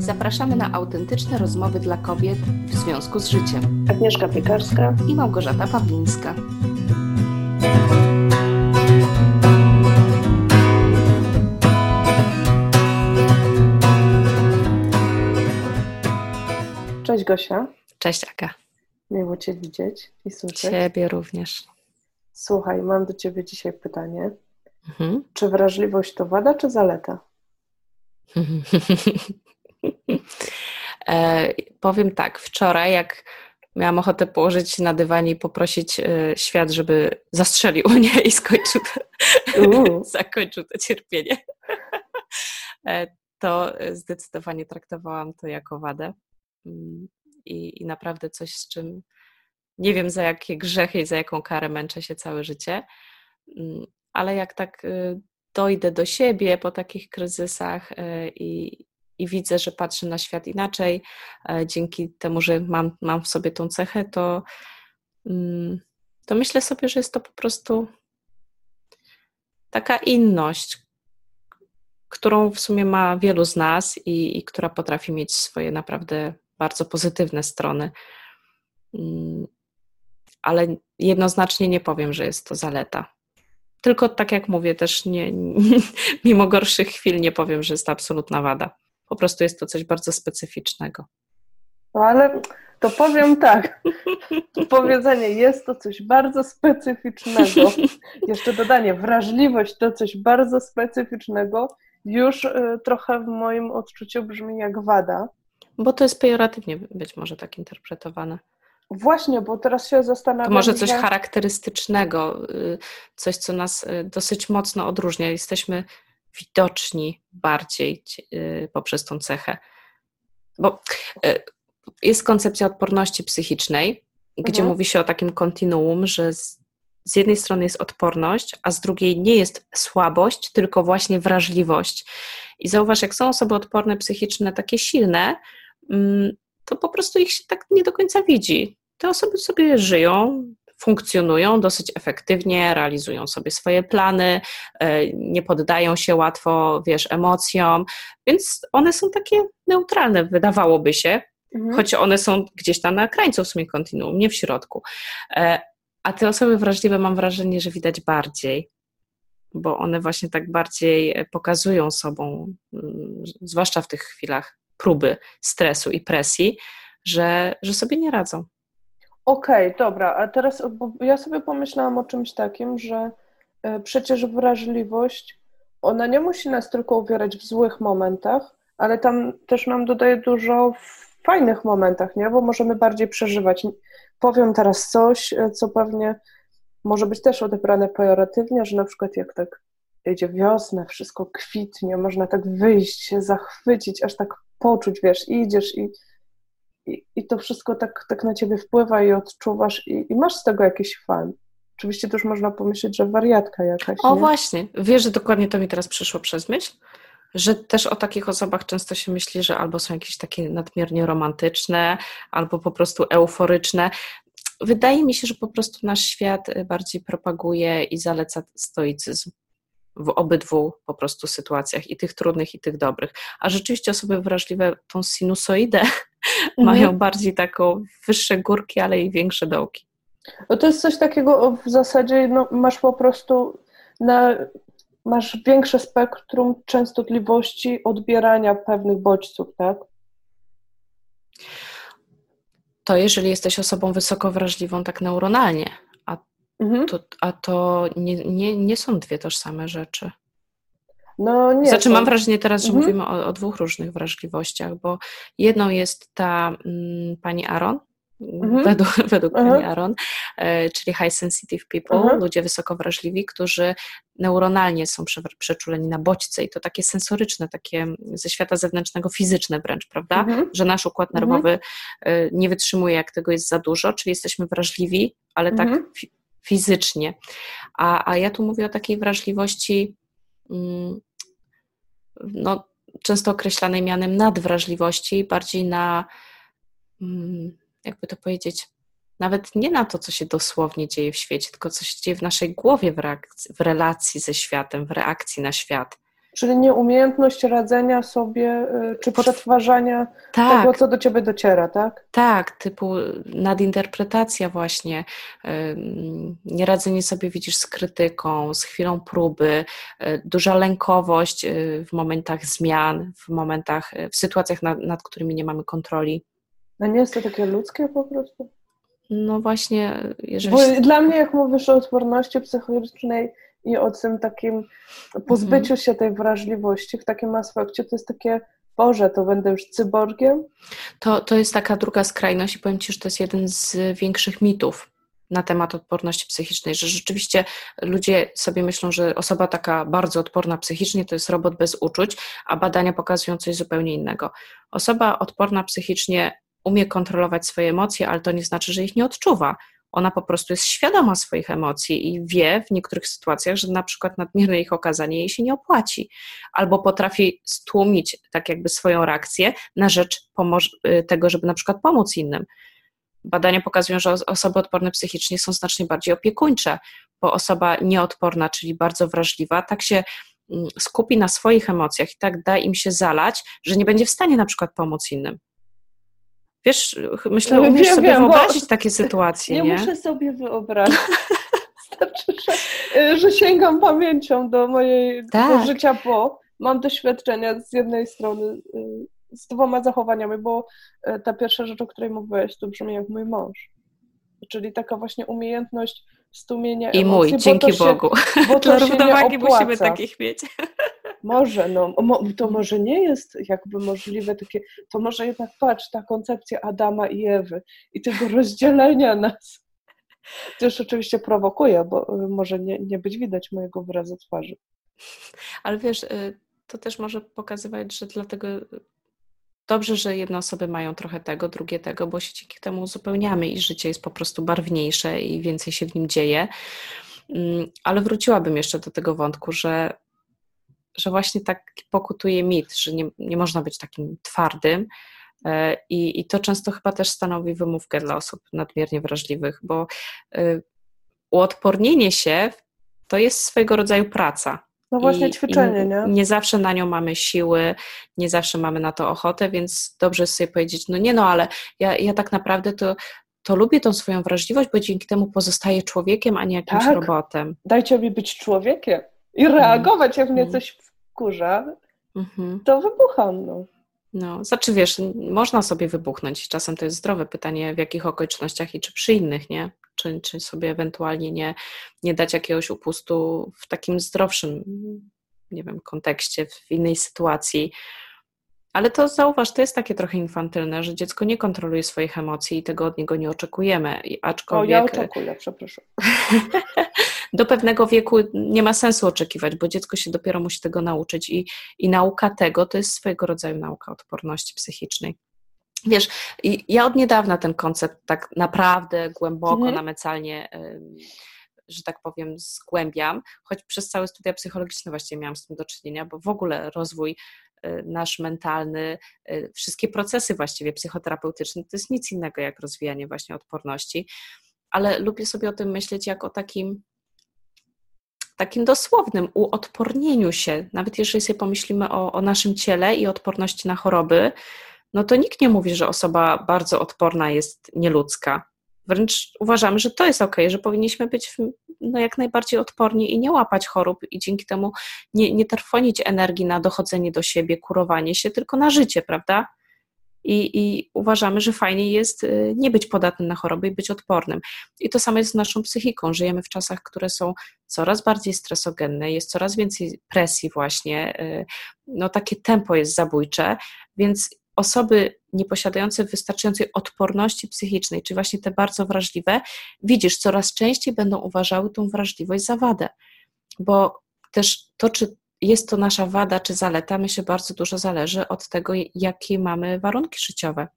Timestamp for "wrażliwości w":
326.14-327.04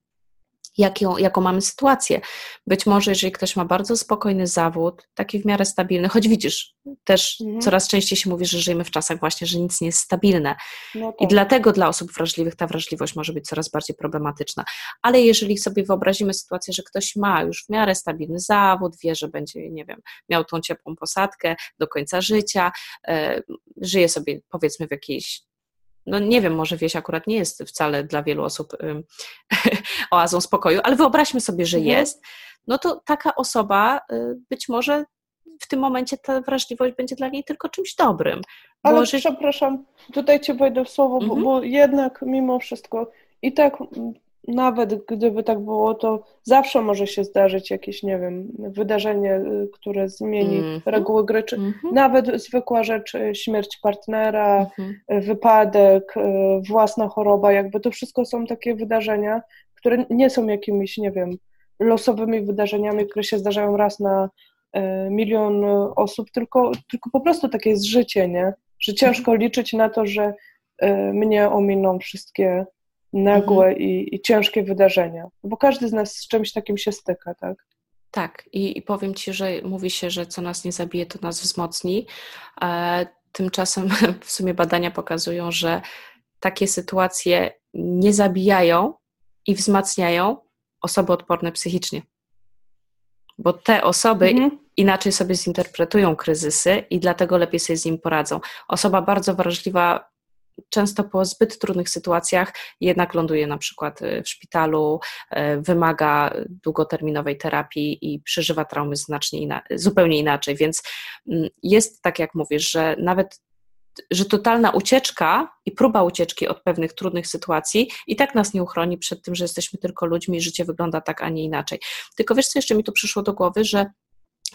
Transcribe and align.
Jaką, 0.78 1.18
jaką 1.18 1.42
mamy 1.42 1.62
sytuację. 1.62 2.22
Być 2.68 2.86
może, 2.86 3.12
jeżeli 3.12 3.32
ktoś 3.32 3.56
ma 3.56 3.66
bardzo 3.66 3.98
spokojny 3.98 4.48
zawód, 4.48 5.08
taki 5.14 5.40
w 5.40 5.46
miarę 5.46 5.66
stabilny, 5.66 6.10
choć 6.10 6.28
widzisz, 6.28 6.76
też 7.04 7.42
mhm. 7.42 7.62
coraz 7.62 7.88
częściej 7.88 8.18
się 8.18 8.30
mówi, 8.30 8.46
że 8.46 8.60
żyjemy 8.60 8.84
w 8.84 8.92
czasach 8.92 9.20
właśnie, 9.20 9.48
że 9.48 9.60
nic 9.60 9.82
nie 9.82 9.88
jest 9.88 10.00
stabilne. 10.00 10.56
No 10.96 11.12
tak. 11.12 11.22
I 11.22 11.28
dlatego 11.28 11.72
dla 11.72 11.88
osób 11.88 12.12
wrażliwych 12.12 12.56
ta 12.56 12.68
wrażliwość 12.68 13.16
może 13.16 13.34
być 13.34 13.46
coraz 13.46 13.70
bardziej 13.70 13.96
problematyczna. 13.96 14.64
Ale 15.02 15.22
jeżeli 15.22 15.58
sobie 15.58 15.84
wyobrazimy 15.84 16.34
sytuację, 16.34 16.74
że 16.74 16.84
ktoś 16.84 17.16
ma 17.16 17.42
już 17.42 17.66
w 17.66 17.70
miarę 17.70 17.96
stabilny 17.96 18.40
zawód, 18.40 18.96
wie, 19.04 19.16
że 19.16 19.28
będzie, 19.28 19.70
nie 19.70 19.86
wiem, 19.86 20.02
miał 20.30 20.46
tą 20.46 20.62
ciepłą 20.62 20.96
posadkę 20.96 21.56
do 21.80 21.88
końca 21.88 22.22
życia, 22.22 22.72
e, 23.08 23.42
żyje 23.82 24.10
sobie 24.10 24.42
powiedzmy 24.50 24.88
w 24.88 24.92
jakiejś 24.92 25.44
no 26.06 26.20
nie 26.20 26.42
wiem, 26.42 26.56
może 26.56 26.78
wieś 26.78 26.96
akurat 26.96 27.28
nie 27.28 27.36
jest 27.36 27.64
wcale 27.64 28.04
dla 28.04 28.24
wielu 28.24 28.44
osób 28.44 28.74
oazą 30.14 30.42
spokoju, 30.42 30.80
ale 30.84 30.96
wyobraźmy 30.96 31.42
sobie, 31.42 31.66
że 31.66 31.78
mhm. 31.78 31.98
jest, 31.98 32.24
no 32.68 32.78
to 32.78 33.02
taka 33.06 33.36
osoba 33.36 34.02
y, 34.12 34.36
być 34.50 34.70
może 34.70 35.06
w 35.60 35.68
tym 35.68 35.80
momencie 35.80 36.18
ta 36.18 36.42
wrażliwość 36.42 36.96
będzie 36.96 37.16
dla 37.16 37.28
niej 37.28 37.44
tylko 37.44 37.70
czymś 37.70 37.96
dobrym. 37.96 38.42
Ale 38.84 39.06
że... 39.06 39.18
przepraszam, 39.18 39.86
tutaj 40.14 40.40
Cię 40.40 40.54
wejdę 40.54 40.86
w 40.86 40.90
słowo, 40.90 41.16
mhm. 41.16 41.44
bo, 41.44 41.50
bo 41.50 41.64
jednak 41.64 42.20
mimo 42.22 42.60
wszystko 42.60 43.12
i 43.42 43.54
tak 43.54 43.78
nawet 44.48 45.06
gdyby 45.06 45.44
tak 45.44 45.60
było, 45.60 45.94
to 45.94 46.24
zawsze 46.44 46.82
może 46.82 47.08
się 47.08 47.24
zdarzyć 47.24 47.72
jakieś, 47.72 48.04
nie 48.04 48.20
wiem, 48.20 48.48
wydarzenie, 48.60 49.36
y, 49.36 49.70
które 49.74 50.10
zmieni 50.10 50.58
mm 50.58 50.80
-hmm. 50.80 50.82
reguły 50.86 51.26
gry, 51.26 51.44
czy 51.44 51.56
mm 51.56 51.72
-hmm. 51.72 51.94
nawet 51.94 52.42
zwykła 52.42 52.84
rzecz, 52.84 53.16
y, 53.16 53.36
śmierć 53.36 53.80
partnera, 53.84 54.68
mm 54.80 54.94
-hmm. 55.12 55.22
wypadek, 55.22 56.14
własna 56.68 57.08
choroba, 57.08 57.52
jakby 57.52 57.80
to 57.80 57.92
wszystko 57.92 58.26
są 58.26 58.46
takie 58.46 58.76
wydarzenia, 58.76 59.42
które 59.76 60.06
nie 60.10 60.30
są 60.30 60.48
jakimiś, 60.48 60.98
nie 60.98 61.12
wiem, 61.12 61.32
losowymi 61.80 62.42
wydarzeniami, 62.42 63.06
które 63.06 63.24
się 63.24 63.40
zdarzają 63.40 63.78
raz 63.78 64.00
na 64.00 64.30
milion 65.10 65.66
osób, 65.96 66.32
tylko, 66.32 66.72
tylko 66.92 67.10
po 67.10 67.20
prostu 67.22 67.50
takie 67.50 67.70
jest 67.70 67.86
życie, 67.86 68.28
nie? 68.28 68.54
Że 68.80 68.94
ciężko 68.94 69.32
mhm. 69.32 69.40
liczyć 69.40 69.74
na 69.74 69.90
to, 69.90 70.06
że 70.06 70.34
mnie 71.14 71.50
ominą 71.50 72.00
wszystkie 72.00 72.66
nagłe 73.14 73.68
mhm. 73.68 73.82
i, 73.82 74.16
i, 74.16 74.22
ciężkie 74.22 74.64
wydarzenia, 74.64 75.28
bo 75.44 75.58
każdy 75.58 75.88
z 75.88 75.94
nas 75.94 76.16
z 76.16 76.28
czymś 76.28 76.52
takim 76.52 76.78
się 76.78 76.92
styka, 76.92 77.36
tak? 77.36 77.66
Tak, 78.12 78.50
I, 78.54 78.78
i 78.78 78.82
powiem 78.82 79.14
Ci, 79.14 79.34
że 79.34 79.62
mówi 79.64 79.90
się, 79.90 80.10
że 80.10 80.26
co 80.26 80.42
nas 80.42 80.66
nie 80.66 80.72
zabije, 80.72 81.06
to 81.06 81.20
nas 81.22 81.42
wzmocni. 81.42 82.08
E, 82.62 83.06
tymczasem 83.32 83.90
w 84.26 84.32
sumie 84.32 84.54
badania 84.54 84.92
pokazują, 84.92 85.52
że 85.52 85.82
takie 86.40 86.68
sytuacje 86.68 87.52
nie 87.74 88.14
zabijają 88.14 88.94
i 89.48 89.56
wzmacniają 89.56 90.38
osoby 90.82 91.14
odporne 91.14 91.52
psychicznie. 91.52 92.02
Bo 93.38 93.54
te 93.54 93.84
osoby 93.84 94.28
mhm. 94.28 94.60
inaczej 94.78 95.12
sobie 95.12 95.36
zinterpretują 95.36 96.16
kryzysy 96.16 96.84
i 96.90 97.00
dlatego 97.00 97.38
lepiej 97.38 97.60
sobie 97.60 97.78
z 97.78 97.86
nim 97.86 98.00
poradzą. 98.00 98.40
Osoba 98.68 99.02
bardzo 99.02 99.36
wrażliwa 99.36 100.13
często 100.70 101.04
po 101.04 101.26
zbyt 101.26 101.60
trudnych 101.60 101.90
sytuacjach 101.90 102.54
jednak 102.82 103.14
ląduje 103.14 103.48
na 103.48 103.58
przykład 103.58 104.02
y, 104.02 104.24
w 104.24 104.30
szpitalu, 104.30 105.00
y, 105.32 105.62
wymaga 105.62 106.34
długoterminowej 106.50 107.38
terapii 107.38 108.14
i 108.14 108.20
przeżywa 108.20 108.66
traumy 108.66 108.96
znacznie 108.96 109.42
ina 109.42 109.62
zupełnie 109.72 110.20
inaczej. 110.20 110.56
Więc 110.56 110.84
mm, 111.32 111.50
jest 111.64 112.02
tak, 112.02 112.20
jak 112.20 112.36
mówisz, 112.36 112.72
że 112.72 112.96
nawet 113.00 113.40
że 114.12 114.26
totalna 114.26 114.72
ucieczka 114.72 115.58
i 115.66 115.72
próba 115.72 116.04
ucieczki 116.04 116.48
od 116.48 116.64
pewnych 116.64 116.94
trudnych 116.94 117.28
sytuacji 117.28 117.92
i 118.08 118.16
tak 118.16 118.36
nas 118.36 118.54
nie 118.54 118.64
uchroni 118.64 118.98
przed 118.98 119.24
tym, 119.24 119.36
że 119.36 119.44
jesteśmy 119.44 119.80
tylko 119.80 120.06
ludźmi 120.06 120.38
i 120.38 120.42
życie 120.42 120.66
wygląda 120.66 121.02
tak, 121.02 121.24
a 121.24 121.30
nie 121.30 121.44
inaczej. 121.44 121.80
Tylko 122.16 122.36
wiesz, 122.36 122.48
co 122.48 122.60
jeszcze 122.60 122.76
mi 122.76 122.84
tu 122.84 122.92
przyszło 122.92 123.24
do 123.24 123.34
głowy, 123.34 123.64
że 123.64 123.86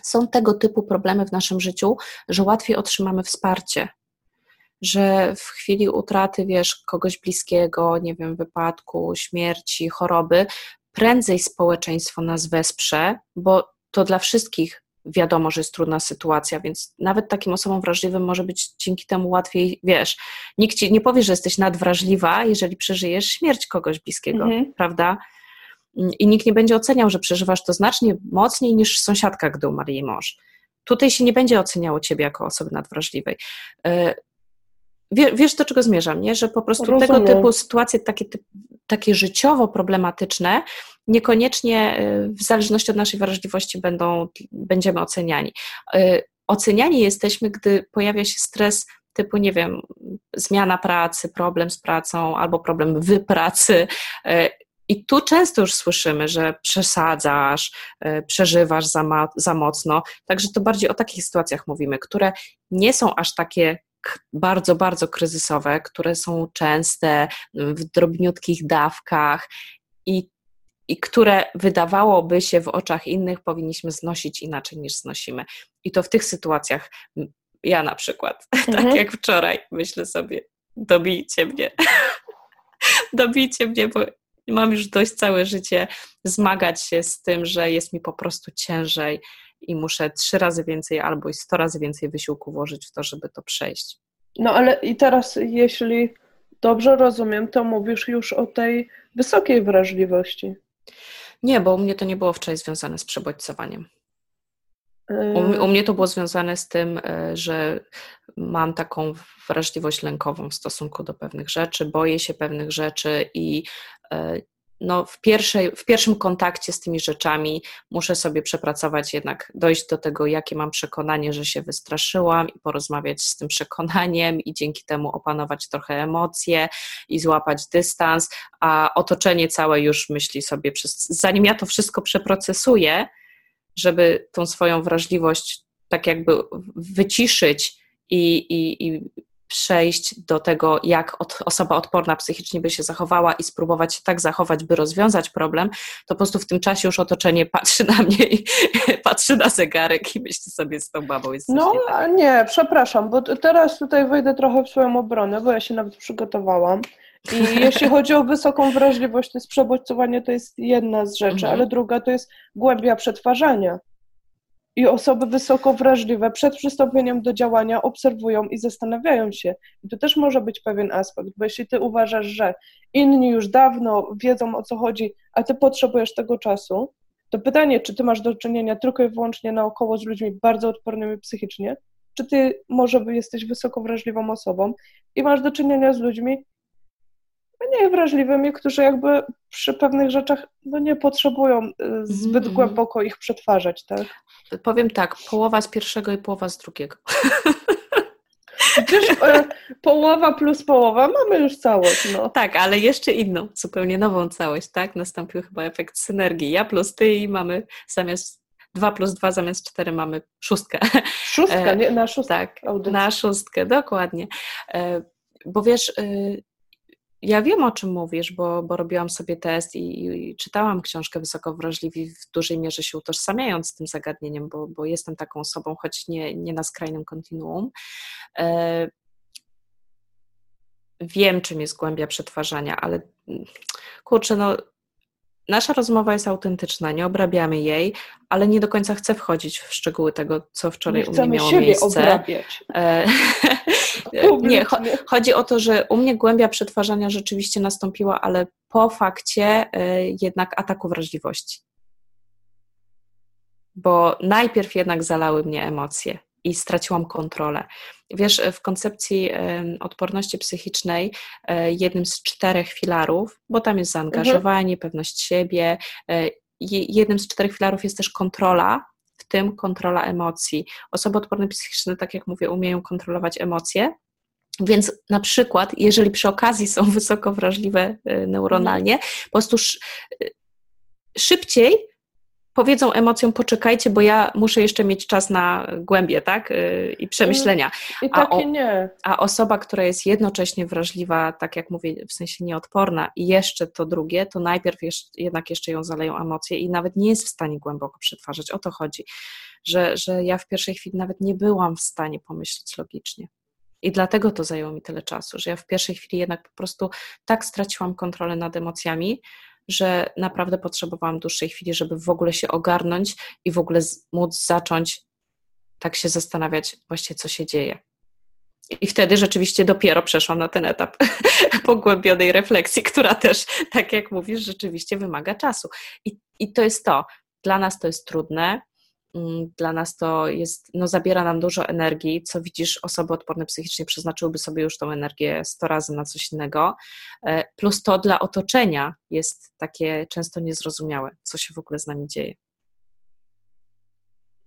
są 0.02 0.28
tego 0.28 0.54
typu 0.54 0.82
problemy 0.82 1.26
w 1.26 1.32
naszym 1.32 1.60
życiu, 1.60 1.96
że 2.28 2.42
łatwiej 2.42 2.76
otrzymamy 2.76 3.22
wsparcie 3.22 3.88
że 4.82 5.34
w 5.36 5.42
chwili 5.42 5.88
utraty, 5.88 6.46
wiesz, 6.46 6.82
kogoś 6.86 7.20
bliskiego, 7.20 7.98
nie 7.98 8.14
wiem, 8.14 8.36
wypadku, 8.36 9.12
śmierci, 9.16 9.88
choroby, 9.88 10.46
prędzej 10.92 11.38
społeczeństwo 11.38 12.22
nas 12.22 12.46
wesprze, 12.46 13.18
bo 13.36 13.68
to 13.90 14.04
dla 14.04 14.18
wszystkich 14.18 14.82
wiadomo, 15.06 15.50
że 15.50 15.60
jest 15.60 15.74
trudna 15.74 16.00
sytuacja, 16.00 16.60
więc 16.60 16.94
nawet 16.98 17.28
takim 17.28 17.52
osobom 17.52 17.80
wrażliwym 17.80 18.24
może 18.24 18.44
być 18.44 18.68
dzięki 18.76 19.06
temu 19.06 19.28
łatwiej, 19.28 19.80
wiesz, 19.82 20.16
nikt 20.58 20.76
ci 20.76 20.92
nie 20.92 21.00
powie, 21.00 21.22
że 21.22 21.32
jesteś 21.32 21.58
nadwrażliwa, 21.58 22.44
jeżeli 22.44 22.76
przeżyjesz 22.76 23.26
śmierć 23.26 23.66
kogoś 23.66 24.00
bliskiego, 24.00 24.44
mhm. 24.44 24.72
prawda? 24.74 25.18
I 26.18 26.26
nikt 26.26 26.46
nie 26.46 26.52
będzie 26.52 26.76
oceniał, 26.76 27.10
że 27.10 27.18
przeżywasz 27.18 27.64
to 27.64 27.72
znacznie 27.72 28.16
mocniej 28.32 28.76
niż 28.76 29.00
sąsiadka, 29.00 29.50
gdy 29.50 29.68
umarł 29.68 29.90
jej 29.90 30.04
mąż. 30.04 30.38
Tutaj 30.84 31.10
się 31.10 31.24
nie 31.24 31.32
będzie 31.32 31.60
oceniało 31.60 32.00
ciebie 32.00 32.24
jako 32.24 32.46
osoby 32.46 32.70
nadwrażliwej. 32.72 33.36
Wiesz, 35.10 35.54
do 35.54 35.64
czego 35.64 35.82
zmierzam, 35.82 36.20
nie? 36.20 36.34
że 36.34 36.48
po 36.48 36.62
prostu 36.62 36.84
Rozumiem. 36.84 37.08
tego 37.08 37.34
typu 37.34 37.52
sytuacje 37.52 38.00
takie, 38.00 38.24
takie 38.86 39.14
życiowo 39.14 39.68
problematyczne 39.68 40.62
niekoniecznie 41.08 42.00
y, 42.00 42.28
w 42.28 42.42
zależności 42.42 42.90
od 42.90 42.96
naszej 42.96 43.20
wrażliwości 43.20 43.80
będą, 43.80 44.28
będziemy 44.52 45.00
oceniani. 45.00 45.52
Y, 45.94 46.22
oceniani 46.46 47.00
jesteśmy, 47.00 47.50
gdy 47.50 47.84
pojawia 47.92 48.24
się 48.24 48.38
stres 48.38 48.86
typu, 49.12 49.36
nie 49.36 49.52
wiem, 49.52 49.80
zmiana 50.36 50.78
pracy, 50.78 51.28
problem 51.28 51.70
z 51.70 51.80
pracą 51.80 52.36
albo 52.36 52.58
problem 52.58 53.00
w 53.00 53.24
pracy. 53.24 53.88
Y, 54.26 54.50
I 54.88 55.04
tu 55.04 55.20
często 55.20 55.60
już 55.60 55.74
słyszymy, 55.74 56.28
że 56.28 56.54
przesadzasz, 56.62 57.72
przeżywasz 58.26 58.86
za, 58.86 59.02
ma, 59.02 59.28
za 59.36 59.54
mocno. 59.54 60.02
Także 60.26 60.48
to 60.54 60.60
bardziej 60.60 60.90
o 60.90 60.94
takich 60.94 61.24
sytuacjach 61.24 61.66
mówimy, 61.66 61.98
które 61.98 62.32
nie 62.70 62.92
są 62.92 63.14
aż 63.14 63.34
takie 63.34 63.78
bardzo, 64.32 64.74
bardzo 64.74 65.08
kryzysowe, 65.08 65.80
które 65.80 66.14
są 66.14 66.48
częste 66.52 67.28
w 67.54 67.84
drobniutkich 67.84 68.66
dawkach 68.66 69.48
i, 70.06 70.28
i 70.88 71.00
które 71.00 71.44
wydawałoby 71.54 72.40
się 72.40 72.60
w 72.60 72.68
oczach 72.68 73.06
innych 73.06 73.40
powinniśmy 73.40 73.90
znosić 73.90 74.42
inaczej 74.42 74.78
niż 74.78 74.94
znosimy. 74.94 75.44
I 75.84 75.90
to 75.90 76.02
w 76.02 76.08
tych 76.08 76.24
sytuacjach 76.24 76.90
ja 77.62 77.82
na 77.82 77.94
przykład, 77.94 78.46
tak 78.50 78.68
mhm. 78.68 78.88
tak 78.88 78.96
jak 78.96 79.12
wczoraj, 79.12 79.58
myślę 79.72 80.06
sobie, 80.06 80.40
dobijcie 80.76 81.46
mnie. 81.46 81.70
dobijcie 83.12 83.66
mnie, 83.66 83.88
bo 83.88 84.00
mam 84.48 84.72
już 84.72 84.86
dość 84.86 85.12
całe 85.12 85.46
życie 85.46 85.86
zmagać 86.24 86.82
się 86.82 87.02
z 87.02 87.22
tym, 87.22 87.46
że 87.46 87.70
jest 87.70 87.92
mi 87.92 88.00
po 88.00 88.12
prostu 88.12 88.50
ciężej 88.50 89.20
i 89.60 89.76
muszę 89.76 90.10
trzy 90.10 90.38
razy 90.38 90.64
więcej 90.64 91.00
albo 91.00 91.28
i 91.28 91.34
sto 91.34 91.56
razy 91.56 91.78
więcej 91.78 92.08
wysiłku 92.08 92.52
włożyć 92.52 92.86
w 92.86 92.92
to, 92.92 93.02
żeby 93.02 93.28
to 93.28 93.42
przejść. 93.42 93.98
No 94.38 94.54
ale 94.54 94.74
i 94.74 94.96
teraz, 94.96 95.36
jeśli 95.36 96.14
dobrze 96.60 96.96
rozumiem, 96.96 97.48
to 97.48 97.64
mówisz 97.64 98.08
już 98.08 98.32
o 98.32 98.46
tej 98.46 98.88
wysokiej 99.16 99.62
wrażliwości. 99.62 100.54
Nie, 101.42 101.60
bo 101.60 101.74
u 101.74 101.78
mnie 101.78 101.94
to 101.94 102.04
nie 102.04 102.16
było 102.16 102.32
wczoraj 102.32 102.56
związane 102.56 102.98
z 102.98 103.04
przebodźcowaniem. 103.04 103.88
U, 105.34 105.64
u, 105.64 105.68
mnie 105.68 105.84
to 105.84 105.94
było 105.94 106.06
związane 106.06 106.56
z 106.56 106.68
tym, 106.68 107.00
e, 107.04 107.36
że 107.36 107.80
mam 108.36 108.74
taką 108.74 109.12
wrażliwość 109.48 110.02
lękową 110.02 110.48
w 110.48 110.54
stosunku 110.54 111.02
do 111.02 111.14
pewnych 111.14 111.50
rzeczy, 111.50 111.84
boję 111.84 112.18
się 112.18 112.34
pewnych 112.34 112.72
rzeczy 112.72 113.30
i 113.34 113.62
e, 114.12 114.40
no, 114.80 115.04
w, 115.04 115.20
pierwszej, 115.20 115.70
w 115.76 115.84
pierwszym 115.84 116.16
kontakcie 116.16 116.72
z 116.72 116.80
tymi 116.80 117.00
rzeczami 117.00 117.62
muszę 117.90 118.14
sobie 118.14 118.42
przepracować, 118.42 119.14
jednak 119.14 119.52
dojść 119.54 119.86
do 119.86 119.98
tego, 119.98 120.26
jakie 120.26 120.56
mam 120.56 120.70
przekonanie, 120.70 121.32
że 121.32 121.44
się 121.44 121.62
wystraszyłam, 121.62 122.48
i 122.48 122.58
porozmawiać 122.58 123.22
z 123.22 123.36
tym 123.36 123.48
przekonaniem, 123.48 124.40
i 124.40 124.54
dzięki 124.54 124.84
temu 124.84 125.08
opanować 125.08 125.68
trochę 125.68 126.02
emocje 126.02 126.68
i 127.08 127.18
złapać 127.18 127.66
dystans, 127.72 128.28
a 128.60 128.90
otoczenie 128.94 129.48
całe 129.48 129.80
już 129.80 130.10
myśli 130.10 130.42
sobie, 130.42 130.72
przez, 130.72 131.06
zanim 131.08 131.44
ja 131.44 131.54
to 131.54 131.66
wszystko 131.66 132.02
przeprocesuję, 132.02 133.06
żeby 133.76 134.28
tą 134.32 134.46
swoją 134.46 134.82
wrażliwość 134.82 135.64
tak 135.88 136.06
jakby 136.06 136.32
wyciszyć 136.76 137.78
i, 138.10 138.36
i, 138.36 138.86
i 138.88 139.10
przejść 139.48 140.20
do 140.20 140.40
tego, 140.40 140.80
jak 140.82 141.20
od, 141.20 141.38
osoba 141.44 141.76
odporna 141.76 142.16
psychicznie 142.16 142.60
by 142.60 142.70
się 142.70 142.82
zachowała 142.82 143.32
i 143.32 143.42
spróbować 143.42 143.94
się 143.94 144.00
tak 144.04 144.20
zachować, 144.20 144.64
by 144.64 144.76
rozwiązać 144.76 145.30
problem, 145.30 145.70
to 146.06 146.14
po 146.14 146.16
prostu 146.16 146.38
w 146.38 146.46
tym 146.46 146.60
czasie 146.60 146.88
już 146.88 146.98
otoczenie 146.98 147.46
patrzy 147.46 147.84
na 147.84 148.02
mnie 148.02 148.26
i 148.26 148.44
patrzy 149.04 149.36
na 149.36 149.48
zegarek 149.48 150.16
i 150.16 150.20
myśli 150.20 150.52
sobie 150.52 150.80
z 150.80 150.90
tą 150.90 151.02
babą 151.02 151.32
jest 151.32 151.48
No 151.48 151.72
nie, 151.72 151.80
tak. 151.88 152.12
nie, 152.12 152.44
przepraszam, 152.48 153.10
bo 153.10 153.22
teraz 153.22 153.78
tutaj 153.78 154.08
wejdę 154.08 154.34
trochę 154.34 154.64
w 154.64 154.68
swoją 154.68 154.98
obronę, 154.98 155.40
bo 155.40 155.52
ja 155.52 155.60
się 155.60 155.74
nawet 155.74 155.96
przygotowałam. 155.96 156.80
I 157.32 157.60
jeśli 157.64 157.88
chodzi 157.88 158.14
o 158.14 158.24
wysoką 158.24 158.70
wrażliwość, 158.70 159.32
to 159.32 159.38
jest 159.38 159.48
przebodźcowanie, 159.48 160.22
to 160.22 160.32
jest 160.32 160.58
jedna 160.58 161.06
z 161.06 161.16
rzeczy, 161.16 161.34
mhm. 161.34 161.52
ale 161.52 161.66
druga 161.66 162.00
to 162.00 162.10
jest 162.10 162.30
głębia 162.56 162.96
przetwarzania. 162.96 163.78
I 164.78 164.86
osoby 164.86 165.26
wysoko 165.26 165.72
wrażliwe 165.72 166.30
przed 166.30 166.56
przystąpieniem 166.56 167.22
do 167.22 167.32
działania 167.32 167.82
obserwują 167.82 168.44
i 168.44 168.58
zastanawiają 168.58 169.32
się. 169.32 169.54
I 169.84 169.88
tu 169.88 169.96
też 169.96 170.16
może 170.16 170.40
być 170.40 170.60
pewien 170.60 170.92
aspekt, 170.92 171.30
bo 171.36 171.44
jeśli 171.44 171.66
ty 171.66 171.80
uważasz, 171.80 172.26
że 172.26 172.54
inni 172.92 173.28
już 173.28 173.48
dawno 173.48 174.08
wiedzą 174.22 174.54
o 174.54 174.62
co 174.62 174.76
chodzi, 174.76 175.14
a 175.32 175.42
ty 175.42 175.54
potrzebujesz 175.54 176.14
tego 176.14 176.38
czasu, 176.38 176.92
to 177.30 177.38
pytanie, 177.38 177.80
czy 177.80 177.94
ty 177.94 178.04
masz 178.04 178.20
do 178.20 178.34
czynienia 178.34 178.76
tylko 178.76 179.02
i 179.02 179.08
wyłącznie 179.08 179.52
naokoło 179.52 179.98
z 179.98 180.06
ludźmi 180.06 180.32
bardzo 180.42 180.68
odpornymi 180.68 181.18
psychicznie, 181.18 181.76
czy 182.14 182.26
ty 182.26 182.60
może 182.68 183.04
jesteś 183.08 183.46
wysoko 183.46 183.80
wrażliwą 183.80 184.30
osobą 184.30 184.74
i 185.14 185.22
masz 185.22 185.42
do 185.42 185.50
czynienia 185.50 185.92
z 185.92 185.98
ludźmi 185.98 186.44
mniej 187.68 187.90
wrażliwymi, 187.90 188.52
którzy 188.52 188.82
jakby 188.82 189.22
przy 189.48 189.74
pewnych 189.74 190.10
rzeczach 190.10 190.46
no 190.64 190.78
nie 190.78 190.96
potrzebują 190.96 191.66
y, 191.66 191.72
zbyt 192.04 192.44
mm. 192.44 192.54
głęboko 192.54 193.02
ich 193.02 193.18
przetwarzać, 193.18 193.84
tak? 193.84 194.06
Powiem 194.62 194.90
tak, 194.90 195.16
połowa 195.30 195.60
z 195.60 195.68
pierwszego 195.68 196.12
i 196.12 196.18
połowa 196.18 196.48
z 196.48 196.58
drugiego. 196.58 196.96
Przecież 198.58 199.10
e, 199.22 199.44
połowa 199.80 200.32
plus 200.32 200.64
połowa, 200.64 201.08
mamy 201.08 201.38
już 201.38 201.56
całość. 201.56 202.12
No. 202.12 202.28
Tak, 202.28 202.56
ale 202.56 202.78
jeszcze 202.78 203.12
inną, 203.12 203.48
zupełnie 203.54 203.98
nową 203.98 204.28
całość, 204.28 204.68
tak? 204.68 204.96
Nastąpił 204.96 205.42
chyba 205.42 205.62
efekt 205.62 205.98
synergii. 205.98 206.50
Ja 206.50 206.64
plus 206.64 206.94
ty 206.94 207.14
i 207.14 207.28
mamy 207.28 207.66
zamiast 207.88 208.42
2 208.74 208.92
plus 208.92 209.14
2 209.14 209.32
zamiast 209.32 209.70
4 209.70 209.92
mamy 209.92 210.22
szóstkę. 210.40 210.78
Szóstka, 211.34 211.74
nie? 211.74 211.90
Na 211.90 212.06
szóstkę. 212.06 212.34
Tak, 212.34 212.60
audycji. 212.66 212.92
na 212.92 213.10
szóstkę, 213.10 213.66
dokładnie. 213.66 214.26
E, 214.74 215.02
bo 215.46 215.62
wiesz, 215.62 215.88
y, 215.98 216.42
ja 217.22 217.42
wiem, 217.42 217.62
o 217.62 217.70
czym 217.70 217.92
mówisz, 217.92 218.32
bo, 218.32 218.62
bo 218.62 218.76
robiłam 218.76 219.10
sobie 219.10 219.36
test 219.36 219.74
i, 219.74 220.04
i, 220.04 220.36
czytałam 220.36 220.82
książkę 220.82 221.20
Wysoko 221.20 221.54
Wrażliwi, 221.54 222.10
w 222.10 222.30
dużej 222.34 222.58
mierze 222.58 222.82
się 222.82 222.98
utożsamiając 222.98 223.68
z 223.68 223.74
tym 223.74 223.86
zagadnieniem, 223.86 224.48
bo, 224.48 224.66
bo 224.66 224.84
jestem 224.84 225.16
taką 225.16 225.40
osobą, 225.40 225.76
choć 225.78 226.08
nie, 226.08 226.34
nie 226.34 226.52
na 226.52 226.62
skrajnym 226.62 227.04
kontinuum. 227.04 227.70
E, 228.38 228.88
wiem, 231.00 231.40
czym 231.40 231.60
jest 231.60 231.76
głębia 231.76 232.06
przetwarzania, 232.06 232.76
ale 232.76 233.00
kurczę, 234.04 234.36
no 234.36 234.56
nasza 235.48 235.72
rozmowa 235.72 236.12
jest 236.12 236.28
autentyczna, 236.28 236.92
nie 236.92 237.06
obrabiamy 237.06 237.60
jej, 237.60 237.94
ale 238.28 238.48
nie 238.48 238.60
do 238.60 238.68
końca 238.68 238.94
chcę 238.94 239.14
wchodzić 239.14 239.58
w 239.58 239.74
szczegóły 239.74 240.12
tego, 240.12 240.42
co 240.52 240.70
wczoraj 240.70 241.04
u 241.04 241.12
mnie 241.12 241.28
miało 241.28 241.50
siebie 241.50 241.66
miejsce. 241.66 241.86
Obrabiać. 241.86 242.64
E, 244.14 244.36
nie, 244.36 244.66
chodzi 245.06 245.34
o 245.34 245.44
to, 245.44 245.58
że 245.58 245.86
u 245.88 245.96
mnie 245.96 246.16
głębia 246.16 246.48
przetwarzania 246.48 247.10
rzeczywiście 247.10 247.60
nastąpiła, 247.60 248.20
ale 248.20 248.46
po 248.68 248.90
fakcie 248.90 249.66
e, 249.72 250.04
jednak 250.22 250.60
ataku 250.60 250.88
wrażliwości. 250.88 251.60
Bo 253.74 254.16
najpierw 254.22 254.74
jednak 254.74 255.04
zalały 255.04 255.44
mnie 255.44 255.64
emocje 255.64 256.18
i 256.44 256.54
straciłam 256.54 257.06
kontrolę. 257.06 257.64
Wiesz, 258.10 258.42
w 258.52 258.60
koncepcji 258.60 259.30
odporności 259.80 260.38
psychicznej 260.38 261.14
e, 261.48 261.72
jednym 261.72 262.06
z 262.06 262.22
czterech 262.22 262.68
filarów, 262.68 263.40
bo 263.48 263.60
tam 263.60 263.78
jest 263.78 263.92
zaangażowanie, 263.92 264.74
mhm. 264.74 264.78
pewność 264.78 265.20
siebie, 265.20 265.78
e, 266.10 266.28
jednym 266.60 267.18
z 267.18 267.28
czterech 267.28 267.56
filarów 267.56 267.84
jest 267.84 267.96
też 267.96 268.10
kontrola, 268.10 268.84
w 269.18 269.28
tym 269.28 269.56
kontrola 269.56 270.04
emocji. 270.04 270.64
Osoby 270.92 271.18
odporne 271.18 271.48
psychiczne, 271.48 271.96
tak 271.96 272.14
jak 272.14 272.26
mówię, 272.26 272.50
umieją 272.50 272.82
kontrolować 272.82 273.40
emocje, 273.40 273.94
więc 274.60 274.92
na 275.10 275.20
przykład, 275.20 275.72
jeżeli 275.76 276.10
przy 276.10 276.28
okazji 276.28 276.66
są 276.66 276.84
wysoko 276.98 277.32
wrażliwe 277.32 277.96
e, 278.04 278.26
neuronalnie, 278.26 278.98
po 279.24 279.30
prostu 279.32 279.56
szybciej 281.18 281.88
powiedzą 282.58 282.92
emocjom, 282.92 283.32
poczekajcie, 283.32 283.90
bo 283.90 284.00
ja 284.00 284.32
muszę 284.34 284.60
jeszcze 284.60 284.84
mieć 284.84 285.06
czas 285.06 285.30
na 285.30 285.66
głębie, 285.78 286.22
tak? 286.22 286.50
Y, 286.50 286.96
I 286.98 287.08
przemyślenia. 287.08 287.70
I 288.02 288.10
takie 288.10 288.32
a, 288.32 288.36
o, 288.36 288.42
nie. 288.42 288.90
a 289.04 289.16
osoba, 289.16 289.58
która 289.58 289.84
jest 289.84 290.06
jednocześnie 290.06 290.66
wrażliwa, 290.66 291.32
tak 291.32 291.56
jak 291.56 291.70
mówię, 291.70 292.06
w 292.08 292.12
sensie 292.12 292.44
nieodporna 292.44 293.10
i 293.16 293.26
jeszcze 293.26 293.66
to 293.66 293.86
drugie, 293.86 294.26
to 294.26 294.40
najpierw 294.40 294.82
jeszcze, 294.82 295.10
jednak 295.14 295.50
jeszcze 295.50 295.72
ją 295.72 295.84
zaleją 295.84 296.18
emocje 296.18 296.58
i 296.58 296.70
nawet 296.70 296.96
nie 296.96 297.08
jest 297.08 297.26
w 297.26 297.28
stanie 297.28 297.58
głęboko 297.58 297.98
przetwarzać. 297.98 298.50
O 298.50 298.58
to 298.58 298.70
chodzi, 298.70 299.04
że, 299.64 299.96
że 299.96 300.24
ja 300.24 300.38
w 300.38 300.48
pierwszej 300.48 300.74
chwili 300.74 300.98
nawet 300.98 301.20
nie 301.20 301.34
byłam 301.34 301.76
w 301.76 301.80
stanie 301.80 302.20
pomyśleć 302.20 302.78
logicznie. 302.78 303.28
I 303.82 303.92
dlatego 303.92 304.30
to 304.30 304.44
zajęło 304.44 304.72
mi 304.72 304.82
tyle 304.82 305.02
czasu, 305.02 305.38
że 305.38 305.50
ja 305.50 305.56
w 305.56 305.66
pierwszej 305.66 305.94
chwili 305.94 306.20
jednak 306.20 306.42
po 306.42 306.54
prostu 306.54 306.90
tak 307.24 307.44
straciłam 307.44 307.94
kontrolę 307.94 308.36
nad 308.36 308.56
emocjami, 308.56 309.22
że 309.68 310.10
naprawdę 310.16 310.58
potrzebowałam 310.58 311.18
dłuższej 311.18 311.48
chwili, 311.48 311.74
żeby 311.74 311.98
w 311.98 312.08
ogóle 312.08 312.32
się 312.32 312.48
ogarnąć 312.48 313.16
i 313.44 313.52
w 313.52 313.58
ogóle 313.58 313.80
móc 314.12 314.46
zacząć 314.46 315.00
tak 315.78 315.96
się 315.96 316.08
zastanawiać 316.08 316.76
właściwie, 316.88 317.14
co 317.14 317.28
się 317.28 317.46
dzieje. 317.46 317.78
I 318.80 318.86
wtedy 318.86 319.16
rzeczywiście 319.16 319.64
dopiero 319.64 320.02
przeszłam 320.02 320.38
na 320.38 320.48
ten 320.48 320.64
etap 320.64 320.96
pogłębionej 321.64 322.32
refleksji, 322.32 322.82
która 322.82 323.14
też, 323.14 323.46
tak 323.72 323.92
jak 323.92 324.12
mówisz, 324.12 324.40
rzeczywiście 324.40 324.96
wymaga 324.96 325.34
czasu. 325.34 325.68
I, 326.04 326.18
I 326.38 326.52
to 326.52 326.62
jest 326.62 326.84
to. 326.84 327.04
Dla 327.44 327.58
nas 327.58 327.78
to 327.78 327.86
jest 327.86 328.06
trudne, 328.06 328.60
dla 329.58 329.72
nas 329.72 329.96
to 329.96 330.28
jest, 330.28 330.70
no 330.74 330.88
zabiera 330.88 331.24
nam 331.24 331.40
dużo 331.40 331.68
energii, 331.68 332.22
co 332.22 332.40
widzisz, 332.42 332.80
osoby 332.82 333.14
odporne 333.14 333.46
psychicznie 333.46 333.84
przeznaczyłyby 333.84 334.38
sobie 334.38 334.62
już 334.62 334.78
tą 334.78 334.90
energię 334.90 335.44
100 335.44 335.68
razy 335.68 335.92
na 335.92 336.04
coś 336.04 336.32
innego, 336.32 336.76
e, 337.26 337.44
plus 337.56 337.82
to 337.82 337.98
dla 337.98 338.18
otoczenia 338.20 338.94
jest 339.10 339.52
takie 339.56 340.06
często 340.10 340.40
niezrozumiałe, 340.40 341.10
co 341.22 341.38
się 341.38 341.54
w 341.54 341.58
ogóle 341.58 341.78
z 341.78 341.86
nami 341.86 342.06
dzieje. 342.08 342.34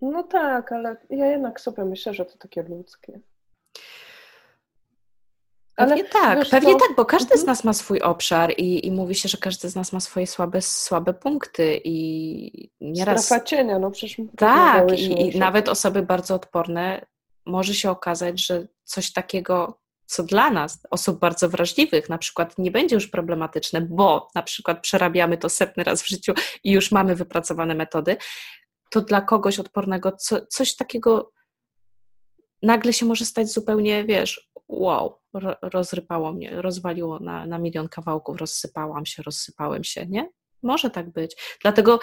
No 0.00 0.22
tak, 0.22 0.72
ale 0.72 0.96
ja 1.10 1.26
jednak 1.26 1.60
sobie 1.60 1.84
myślę, 1.84 2.14
że 2.14 2.24
to 2.24 2.38
takie 2.38 2.62
ludzkie. 2.62 3.20
Pewnie 5.76 6.04
tak, 6.04 6.48
pewnie 6.50 6.72
tak, 6.72 6.88
bo 6.96 7.04
każdy 7.04 7.28
z 7.28 7.40
mhm. 7.40 7.46
nas 7.46 7.64
ma 7.64 7.72
swój 7.72 8.00
obszar 8.00 8.52
i, 8.56 8.86
i 8.86 8.92
mówi 8.92 9.14
się, 9.14 9.28
że 9.28 9.38
każdy 9.38 9.68
z 9.68 9.74
nas 9.74 9.92
ma 9.92 10.00
swoje 10.00 10.26
słabe, 10.26 10.62
słabe 10.62 11.14
punkty 11.14 11.80
i 11.84 12.70
nieraz... 12.80 13.24
Strefa 13.24 13.44
cienia, 13.44 13.78
no 13.78 13.90
przecież... 13.90 14.26
Tak, 14.36 14.98
i, 14.98 15.36
i 15.36 15.38
nawet 15.38 15.68
osoby 15.68 16.02
bardzo 16.02 16.34
odporne 16.34 17.06
może 17.46 17.74
się 17.74 17.90
okazać, 17.90 18.46
że 18.46 18.66
coś 18.84 19.12
takiego, 19.12 19.80
co 20.06 20.22
dla 20.22 20.50
nas, 20.50 20.80
osób 20.90 21.18
bardzo 21.18 21.48
wrażliwych, 21.48 22.08
na 22.08 22.18
przykład 22.18 22.58
nie 22.58 22.70
będzie 22.70 22.94
już 22.94 23.08
problematyczne, 23.08 23.80
bo 23.80 24.28
na 24.34 24.42
przykład 24.42 24.80
przerabiamy 24.80 25.38
to 25.38 25.48
setny 25.48 25.84
raz 25.84 26.02
w 26.02 26.08
życiu 26.08 26.32
i 26.64 26.70
już 26.70 26.92
mamy 26.92 27.14
wypracowane 27.14 27.74
metody, 27.74 28.16
to 28.90 29.00
dla 29.00 29.20
kogoś 29.20 29.58
odpornego 29.58 30.12
co, 30.12 30.46
coś 30.46 30.76
takiego 30.76 31.32
nagle 32.62 32.92
się 32.92 33.06
może 33.06 33.24
stać 33.24 33.52
zupełnie, 33.52 34.04
wiesz, 34.04 34.50
wow, 34.68 35.18
rozrypało 35.62 36.32
mnie, 36.32 36.62
rozwaliło 36.62 37.18
na, 37.18 37.46
na 37.46 37.58
milion 37.58 37.88
kawałków, 37.88 38.36
rozsypałam 38.36 39.06
się, 39.06 39.22
rozsypałem 39.22 39.84
się, 39.84 40.06
nie? 40.06 40.28
Może 40.62 40.90
tak 40.90 41.10
być. 41.10 41.36
Dlatego 41.62 42.00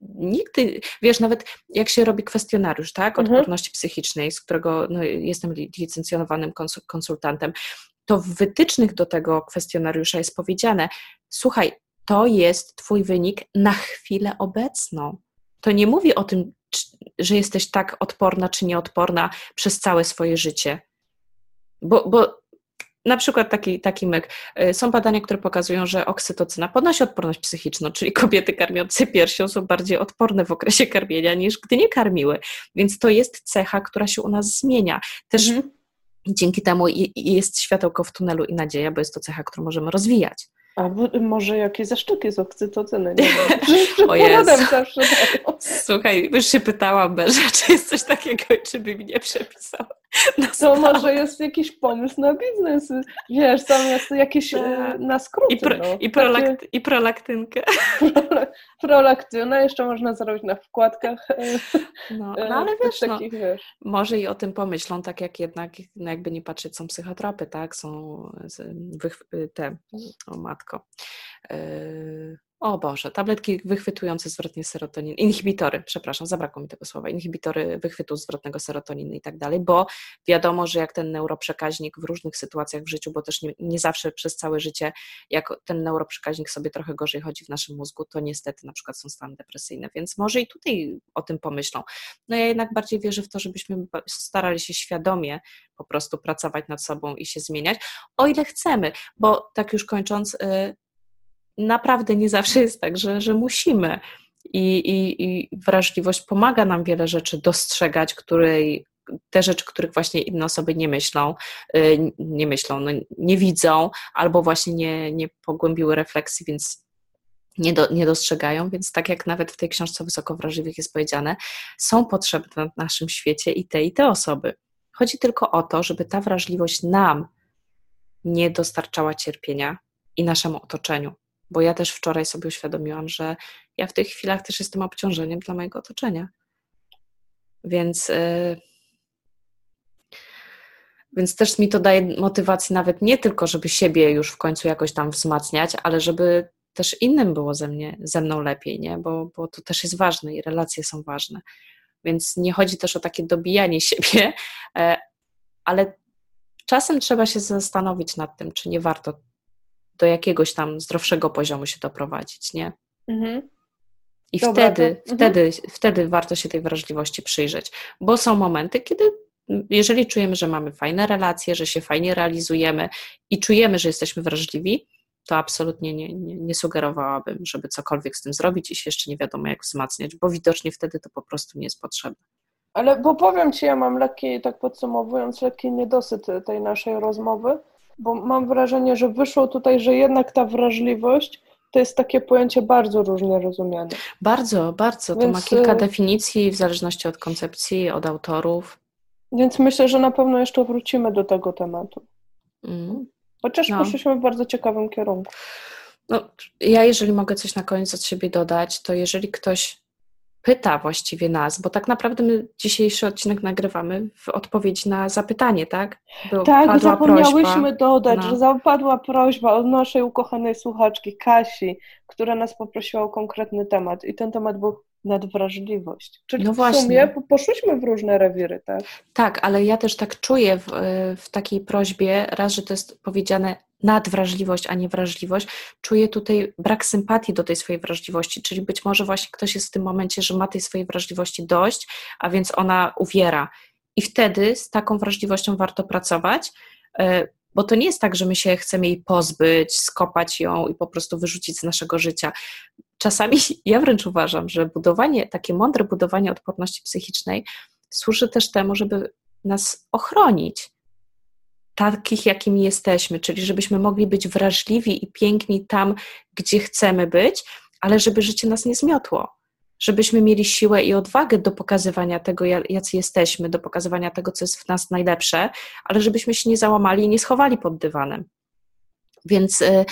nigdy, 0.00 0.80
wiesz, 1.02 1.20
nawet 1.20 1.44
jak 1.68 1.88
się 1.88 2.04
robi 2.04 2.24
kwestionariusz, 2.24 2.92
tak, 2.92 3.18
mhm. 3.18 3.36
odporności 3.36 3.68
mhm. 3.68 3.72
psychicznej, 3.72 4.32
z 4.32 4.40
którego 4.40 4.86
no, 4.90 5.02
jestem 5.02 5.54
licencjonowanym 5.78 6.52
konsultantem, 6.86 7.52
to 8.04 8.18
w 8.18 8.26
wytycznych 8.26 8.94
do 8.94 9.06
tego 9.06 9.42
kwestionariusza 9.42 10.18
jest 10.18 10.36
powiedziane: 10.36 10.88
Słuchaj, 11.28 11.72
to 12.04 12.26
jest 12.26 12.76
Twój 12.76 13.04
wynik 13.04 13.40
na 13.54 13.72
chwilę 13.72 14.36
obecną. 14.38 15.16
To 15.60 15.72
nie 15.72 15.86
mówi 15.86 16.14
o 16.14 16.24
tym, 16.24 16.52
że 17.18 17.36
jesteś 17.36 17.70
tak 17.70 17.96
odporna 18.00 18.48
czy 18.48 18.66
nieodporna 18.66 19.30
przez 19.54 19.80
całe 19.80 20.04
swoje 20.04 20.36
życie. 20.36 20.80
Bo, 21.82 22.08
bo 22.08 22.42
na 23.04 23.16
przykład 23.16 23.50
taki, 23.50 23.80
taki 23.80 24.06
myk. 24.06 24.28
Y, 24.60 24.74
są 24.74 24.90
badania, 24.90 25.20
które 25.20 25.38
pokazują, 25.38 25.86
że 25.86 26.06
oksytocyna 26.06 26.68
podnosi 26.68 27.02
odporność 27.02 27.40
psychiczną, 27.40 27.92
czyli 27.92 28.12
kobiety 28.22 28.52
karmiące 28.52 29.06
piersią 29.06 29.48
są 29.48 29.66
bardziej 29.66 29.98
odporne 29.98 30.44
w 30.44 30.50
okresie 30.50 30.86
karmienia 30.86 31.34
niż 31.34 31.58
gdy 31.58 31.76
nie 31.76 31.88
karmiły. 31.88 32.38
Więc 32.74 32.98
to 32.98 33.08
jest 33.08 33.40
cecha, 33.44 33.80
która 33.80 34.06
się 34.06 34.22
u 34.22 34.28
nas 34.28 34.58
zmienia. 34.58 35.00
Też 35.28 35.48
mhm. 35.48 35.70
dzięki 36.28 36.62
temu 36.62 36.86
jest 37.16 37.60
światełko 37.60 38.04
w 38.04 38.12
tunelu 38.12 38.44
i 38.44 38.54
nadzieja, 38.54 38.90
bo 38.90 39.00
jest 39.00 39.14
to 39.14 39.20
cecha, 39.20 39.42
którą 39.44 39.64
możemy 39.64 39.90
rozwijać. 39.90 40.48
A 40.76 40.90
może 41.20 41.56
jakieś 41.56 41.86
zaszczyki 41.86 42.32
z 42.32 42.38
oksytocyny, 42.38 43.14
nie 43.14 43.24
wiem. 43.24 44.08
o 44.10 44.16
Jezu. 44.16 44.44
zawsze 44.66 45.00
Słuchaj, 45.84 46.30
już 46.32 46.46
się 46.46 46.60
pytałam 46.60 47.14
Berze, 47.14 47.40
czy 47.52 47.72
jest 47.72 47.88
coś 47.88 48.02
takiego, 48.02 48.44
czy 48.66 48.80
by 48.80 48.94
mi 48.94 49.04
nie 49.04 49.20
przepisała. 49.20 50.01
To 50.60 50.76
może 50.76 51.14
jest 51.14 51.40
jakiś 51.40 51.72
pomysł 51.72 52.20
na 52.20 52.34
biznes, 52.34 52.92
wiesz, 53.30 53.64
tam 53.64 53.86
jest 53.86 54.10
jakieś 54.10 54.50
tak. 54.50 54.98
na 54.98 55.18
skróty. 55.18 55.54
I, 55.54 55.58
pro, 55.58 55.76
no. 55.76 55.84
i, 56.00 56.10
prolakt, 56.10 56.46
Takie... 56.46 56.66
i 56.72 56.80
prolaktynkę. 56.80 57.62
prolaktynę 58.80 59.62
jeszcze 59.62 59.86
można 59.86 60.14
zrobić 60.14 60.42
na 60.42 60.54
wkładkach. 60.54 61.28
No, 62.10 62.34
no 62.48 62.54
ale 62.56 62.72
wiesz, 62.84 63.00
no, 63.00 63.08
takich, 63.08 63.32
no, 63.32 63.38
wiesz, 63.38 63.76
może 63.84 64.18
i 64.18 64.26
o 64.26 64.34
tym 64.34 64.52
pomyślą, 64.52 65.02
tak 65.02 65.20
jak 65.20 65.40
jednak, 65.40 65.72
no 65.96 66.10
jakby 66.10 66.30
nie 66.30 66.42
patrzeć, 66.42 66.76
są 66.76 66.86
psychotropy, 66.86 67.46
tak, 67.46 67.76
są 67.76 68.22
te, 69.54 69.76
o 70.26 70.36
matko, 70.36 70.86
o 72.62 72.78
Boże, 72.78 73.10
tabletki 73.10 73.60
wychwytujące 73.64 74.30
zwrotnie 74.30 74.64
serotonin, 74.64 75.14
inhibitory, 75.14 75.82
przepraszam, 75.86 76.26
zabrakło 76.26 76.62
mi 76.62 76.68
tego 76.68 76.84
słowa, 76.84 77.08
inhibitory 77.08 77.78
wychwytu 77.78 78.16
zwrotnego 78.16 78.58
serotoniny 78.58 79.16
i 79.16 79.20
tak 79.20 79.38
dalej, 79.38 79.60
bo 79.60 79.86
wiadomo, 80.28 80.66
że 80.66 80.78
jak 80.78 80.92
ten 80.92 81.12
neuroprzekaźnik 81.12 81.98
w 81.98 82.04
różnych 82.04 82.36
sytuacjach 82.36 82.82
w 82.82 82.88
życiu, 82.88 83.12
bo 83.12 83.22
też 83.22 83.42
nie, 83.42 83.52
nie 83.58 83.78
zawsze 83.78 84.12
przez 84.12 84.36
całe 84.36 84.60
życie, 84.60 84.92
jak 85.30 85.48
ten 85.64 85.82
neuroprzekaźnik 85.82 86.50
sobie 86.50 86.70
trochę 86.70 86.94
gorzej 86.94 87.20
chodzi 87.20 87.44
w 87.44 87.48
naszym 87.48 87.76
mózgu, 87.76 88.04
to 88.04 88.20
niestety 88.20 88.66
na 88.66 88.72
przykład 88.72 88.98
są 88.98 89.08
stany 89.08 89.36
depresyjne, 89.36 89.88
więc 89.94 90.18
może 90.18 90.40
i 90.40 90.46
tutaj 90.46 90.98
o 91.14 91.22
tym 91.22 91.38
pomyślą. 91.38 91.82
No 92.28 92.36
ja 92.36 92.46
jednak 92.46 92.74
bardziej 92.74 93.00
wierzę 93.00 93.22
w 93.22 93.28
to, 93.28 93.38
żebyśmy 93.38 93.76
starali 94.08 94.60
się 94.60 94.74
świadomie 94.74 95.40
po 95.76 95.84
prostu 95.84 96.18
pracować 96.18 96.64
nad 96.68 96.84
sobą 96.84 97.16
i 97.16 97.26
się 97.26 97.40
zmieniać, 97.40 97.78
o 98.16 98.26
ile 98.26 98.44
chcemy, 98.44 98.92
bo 99.16 99.50
tak 99.54 99.72
już 99.72 99.84
kończąc, 99.84 100.34
y, 100.34 100.76
naprawdę 101.58 102.16
nie 102.16 102.28
zawsze 102.28 102.60
jest 102.60 102.80
tak, 102.80 102.98
że, 102.98 103.20
że 103.20 103.34
musimy. 103.34 104.00
I, 104.52 104.78
i, 104.78 105.22
I 105.24 105.48
wrażliwość 105.66 106.20
pomaga 106.20 106.64
nam 106.64 106.84
wiele 106.84 107.08
rzeczy 107.08 107.38
dostrzegać, 107.38 108.14
której, 108.14 108.86
te 109.30 109.42
rzeczy, 109.42 109.64
których 109.64 109.94
właśnie 109.94 110.22
inne 110.22 110.44
osoby 110.44 110.74
nie 110.74 110.88
myślą, 110.88 111.34
y, 111.76 112.12
nie 112.18 112.46
myślą, 112.46 112.80
no, 112.80 112.90
nie 113.18 113.36
widzą, 113.36 113.90
albo 114.14 114.42
właśnie 114.42 114.74
nie, 114.74 115.12
nie 115.12 115.28
pogłębiły 115.46 115.94
refleksji, 115.94 116.46
więc 116.46 116.86
nie, 117.58 117.72
do, 117.72 117.92
nie 117.92 118.06
dostrzegają, 118.06 118.70
więc 118.70 118.92
tak 118.92 119.08
jak 119.08 119.26
nawet 119.26 119.52
w 119.52 119.56
tej 119.56 119.68
książce 119.68 120.04
Wysoko 120.04 120.36
Wrażliwych 120.36 120.78
jest 120.78 120.92
powiedziane, 120.92 121.36
są 121.78 122.04
potrzebne 122.04 122.70
w 122.70 122.76
naszym 122.76 123.08
świecie 123.08 123.52
i 123.52 123.68
te, 123.68 123.82
i 123.82 123.92
te 123.92 124.08
osoby. 124.08 124.54
Chodzi 124.92 125.18
tylko 125.18 125.50
o 125.50 125.62
to, 125.62 125.82
żeby 125.82 126.04
ta 126.04 126.20
wrażliwość 126.20 126.82
nam 126.82 127.26
nie 128.24 128.50
dostarczała 128.50 129.14
cierpienia 129.14 129.78
i 130.16 130.24
naszemu 130.24 130.56
otoczeniu 130.56 131.12
bo 131.52 131.60
ja 131.60 131.74
też 131.74 131.90
wczoraj 131.90 132.26
sobie 132.26 132.48
uświadomiłam, 132.48 133.08
że 133.08 133.36
ja 133.76 133.86
w 133.86 133.92
tych 133.92 134.08
chwilach 134.08 134.42
też 134.42 134.60
jestem 134.60 134.82
obciążeniem 134.82 135.38
dla 135.38 135.54
mojego 135.54 135.78
otoczenia. 135.78 136.28
Więc, 137.64 138.08
yy, 138.08 138.60
więc 141.16 141.36
też 141.36 141.58
mi 141.58 141.68
to 141.68 141.80
daje 141.80 142.20
motywację 142.20 142.74
nawet 142.74 143.02
nie 143.02 143.18
tylko, 143.18 143.46
żeby 143.46 143.68
siebie 143.68 144.10
już 144.10 144.30
w 144.30 144.36
końcu 144.36 144.68
jakoś 144.68 144.92
tam 144.92 145.10
wzmacniać, 145.10 145.72
ale 145.82 146.00
żeby 146.00 146.48
też 146.72 146.96
innym 147.02 147.34
było 147.34 147.54
ze, 147.54 147.68
mnie, 147.68 147.96
ze 148.00 148.20
mną 148.20 148.40
lepiej, 148.40 148.80
nie? 148.80 148.98
Bo, 148.98 149.30
bo 149.36 149.48
to 149.48 149.62
też 149.62 149.84
jest 149.84 149.96
ważne 149.96 150.34
i 150.34 150.42
relacje 150.42 150.84
są 150.84 151.02
ważne. 151.02 151.40
Więc 152.04 152.36
nie 152.36 152.52
chodzi 152.52 152.78
też 152.78 152.96
o 152.96 153.00
takie 153.00 153.22
dobijanie 153.22 153.80
siebie, 153.90 154.32
e, 154.78 154.96
ale 155.64 155.92
czasem 156.66 157.00
trzeba 157.00 157.26
się 157.26 157.40
zastanowić 157.40 158.16
nad 158.16 158.36
tym, 158.36 158.52
czy 158.52 158.68
nie 158.68 158.80
warto 158.80 159.20
do 160.02 160.06
jakiegoś 160.06 160.54
tam 160.54 160.80
zdrowszego 160.80 161.30
poziomu 161.30 161.66
się 161.66 161.78
doprowadzić, 161.80 162.54
nie? 162.54 162.72
Mhm. 163.08 163.48
I 164.32 164.38
Dobra, 164.38 164.64
wtedy, 164.64 164.94
to... 164.94 165.12
Mhm. 165.12 165.18
wtedy, 165.18 165.46
mhm. 165.46 165.70
wtedy 165.70 166.08
warto 166.08 166.34
się 166.34 166.48
tej 166.48 166.60
wrażliwości 166.60 167.22
przyjrzeć, 167.22 167.72
bo 168.00 168.16
są 168.16 168.36
momenty, 168.36 168.80
kiedy 168.80 169.04
jeżeli 169.70 170.06
czujemy, 170.06 170.36
że 170.36 170.46
mamy 170.46 170.72
fajne 170.72 171.06
relacje, 171.06 171.54
że 171.54 171.66
się 171.66 171.80
fajnie 171.80 172.14
realizujemy 172.14 172.88
i 173.30 173.40
czujemy, 173.40 173.78
że 173.78 173.88
jesteśmy 173.88 174.22
wrażliwi, 174.22 174.88
to 175.28 175.36
absolutnie 175.36 175.94
nie, 175.94 176.14
nie, 176.14 176.36
nie, 176.36 176.54
sugerowałabym, 176.54 177.38
żeby 177.46 177.68
cokolwiek 177.68 178.16
z 178.16 178.22
tym 178.22 178.32
zrobić 178.32 178.70
i 178.70 178.74
się 178.74 178.82
jeszcze 178.86 179.10
nie 179.10 179.16
wiadomo 179.16 179.48
jak 179.48 179.62
wzmacniać, 179.62 180.16
bo 180.16 180.30
widocznie 180.30 180.72
wtedy 180.72 181.00
to 181.00 181.10
po 181.14 181.22
prostu 181.22 181.58
nie 181.58 181.64
jest 181.64 181.80
potrzebne. 181.80 182.24
Ale 182.74 183.00
bo 183.00 183.14
powiem 183.14 183.52
Ci, 183.52 183.66
ja 183.66 183.76
mam 183.76 183.98
lekki, 183.98 184.40
tak 184.40 184.58
podsumowując, 184.58 185.42
lekki 185.42 185.72
niedosyt 185.72 186.26
tej 186.46 186.60
naszej 186.60 187.00
rozmowy, 187.00 187.58
bo 188.02 188.14
mam 188.14 188.48
wrażenie, 188.48 188.96
że 188.96 189.08
wyszło 189.08 189.48
tutaj, 189.48 189.80
że 189.80 189.94
jednak 189.94 190.32
ta 190.32 190.44
wrażliwość 190.44 191.42
to 191.70 191.78
jest 191.78 191.96
takie 191.96 192.20
pojęcie 192.20 192.62
bardzo 192.62 193.02
różnie 193.02 193.38
rozumiane. 193.38 193.90
Bardzo, 194.20 194.72
bardzo. 194.72 195.16
Więc, 195.16 195.26
to 195.26 195.32
ma 195.32 195.42
kilka 195.42 195.72
y, 195.72 195.76
definicji 195.76 196.50
w 196.50 196.54
zależności 196.54 197.08
od 197.08 197.18
koncepcji, 197.18 197.90
od 197.90 198.06
autorów. 198.06 198.78
Więc 199.32 199.58
myślę, 199.58 199.88
że 199.88 199.98
na 199.98 200.10
pewno 200.10 200.38
jeszcze 200.38 200.64
wrócimy 200.64 201.12
do 201.12 201.24
tego 201.24 201.52
tematu. 201.52 202.06
Mm. 202.64 203.06
Chociaż 203.42 203.68
no. 203.68 203.78
poszliśmy 203.78 204.16
w 204.16 204.20
bardzo 204.20 204.46
ciekawym 204.46 204.88
kierunku. 204.88 205.32
No, 206.08 206.20
ja, 206.60 206.84
jeżeli 206.84 207.12
mogę 207.12 207.34
coś 207.34 207.54
na 207.54 207.62
koniec 207.62 207.94
od 207.94 208.02
siebie 208.02 208.30
dodać, 208.30 208.82
to 208.82 208.94
jeżeli 208.94 209.28
ktoś 209.28 209.81
pyta 210.42 210.78
właściwie 210.78 211.28
nas, 211.28 211.60
bo 211.60 211.70
tak 211.70 211.88
naprawdę 211.88 212.22
my 212.22 212.48
dzisiejszy 212.58 213.06
odcinek 213.06 213.42
nagrywamy 213.42 214.08
w 214.16 214.28
odpowiedź 214.28 214.86
na 214.86 215.08
zapytanie, 215.08 215.66
tak? 215.66 215.98
Tak, 216.44 216.80
zapomniałyśmy 216.80 217.76
dodać, 217.76 218.16
na... 218.16 218.22
że 218.22 218.36
zapadła 218.36 218.98
prośba 218.98 219.52
od 219.52 219.66
naszej 219.66 220.02
ukochanej 220.02 220.54
słuchaczki 220.54 221.16
Kasi, 221.16 221.78
która 222.06 222.34
nas 222.34 222.56
poprosiła 222.56 223.02
o 223.02 223.08
konkretny 223.08 223.66
temat 223.66 224.04
i 224.04 224.14
ten 224.14 224.32
temat 224.32 224.60
był 224.60 224.82
nadwrażliwość. 225.04 226.22
Czyli 226.26 226.44
no 226.44 226.52
w 226.52 226.76
sumie 226.76 227.14
poszłyśmy 227.28 227.80
w 227.80 227.84
różne 227.84 228.18
rewiry, 228.18 228.60
tak? 228.64 228.82
Tak, 229.12 229.38
ale 229.42 229.64
ja 229.64 229.76
też 229.76 229.96
tak 229.96 230.20
czuję 230.20 230.58
w, 230.58 230.66
w 231.16 231.30
takiej 231.30 231.60
prośbie, 231.60 232.26
raz, 232.30 232.52
że 232.52 232.62
to 232.62 232.72
jest 232.72 233.02
powiedziane 233.02 233.56
nadwrażliwość, 233.82 234.66
a 234.66 234.74
nie 234.74 234.88
wrażliwość, 234.88 235.46
czuję 235.80 236.08
tutaj 236.08 236.52
brak 236.58 236.84
sympatii 236.84 237.32
do 237.32 237.44
tej 237.44 237.56
swojej 237.56 237.80
wrażliwości, 237.80 238.42
czyli 238.42 238.62
być 238.62 238.84
może 238.84 239.04
właśnie 239.04 239.28
ktoś 239.32 239.54
jest 239.54 239.66
w 239.66 239.70
tym 239.70 239.82
momencie, 239.82 240.22
że 240.22 240.36
ma 240.36 240.48
tej 240.48 240.60
swojej 240.60 240.86
wrażliwości 240.86 241.46
dość, 241.46 241.88
a 242.18 242.30
więc 242.30 242.58
ona 242.58 242.92
uwiera. 242.96 243.48
I 243.96 244.02
wtedy 244.02 244.56
z 244.56 244.70
taką 244.70 244.98
wrażliwością 244.98 245.56
warto 245.56 245.84
pracować, 245.84 246.52
e, 246.98 247.28
bo 247.54 247.64
to 247.64 247.74
nie 247.74 247.86
jest 247.86 248.00
tak, 248.00 248.16
że 248.16 248.26
my 248.26 248.36
się 248.36 248.56
chcemy 248.56 248.86
jej 248.86 249.02
pozbyć, 249.02 249.76
skopać 249.76 250.40
ją 250.40 250.66
i 250.66 250.74
po 250.74 250.86
prostu 250.86 251.18
wyrzucić 251.18 251.58
z 251.58 251.62
naszego 251.62 251.98
życia. 251.98 252.32
Czasami 252.98 253.36
ja 253.64 253.80
wręcz 253.80 254.06
uważam, 254.06 254.48
że 254.48 254.66
budowanie, 254.66 255.28
takie 255.28 255.54
mądre 255.54 255.84
budowanie 255.84 256.32
odporności 256.32 256.82
psychicznej 256.82 257.44
służy 257.90 258.28
też 258.28 258.50
temu, 258.50 258.74
żeby 258.74 259.12
nas 259.44 259.88
ochronić 259.92 260.71
takich, 261.74 262.26
jakimi 262.26 262.62
jesteśmy, 262.62 263.20
czyli 263.20 263.42
żebyśmy 263.42 263.78
mogli 263.78 264.06
być 264.06 264.28
wrażliwi 264.28 265.04
i 265.04 265.12
piękni 265.12 265.66
tam, 265.66 265.94
gdzie 266.34 266.58
chcemy 266.58 267.06
być, 267.06 267.44
ale 267.80 267.98
żeby 267.98 268.22
życie 268.22 268.48
nas 268.48 268.64
nie 268.64 268.74
zmiotło. 268.74 269.28
Żebyśmy 269.78 270.22
mieli 270.22 270.44
siłę 270.44 270.82
i 270.82 270.94
odwagę 270.94 271.38
do 271.38 271.52
pokazywania 271.52 272.20
tego, 272.20 272.44
jacy 272.44 272.96
jesteśmy, 272.96 273.48
do 273.48 273.58
pokazywania 273.58 274.10
tego, 274.10 274.32
co 274.32 274.44
jest 274.44 274.56
w 274.56 274.68
nas 274.68 274.90
najlepsze, 274.90 275.50
ale 275.84 276.00
żebyśmy 276.00 276.34
się 276.34 276.50
nie 276.50 276.56
załamali 276.56 277.04
i 277.04 277.08
nie 277.08 277.18
schowali 277.18 277.58
pod 277.58 277.78
dywanem. 277.78 278.24
Więc 279.24 279.60
y, 279.60 279.84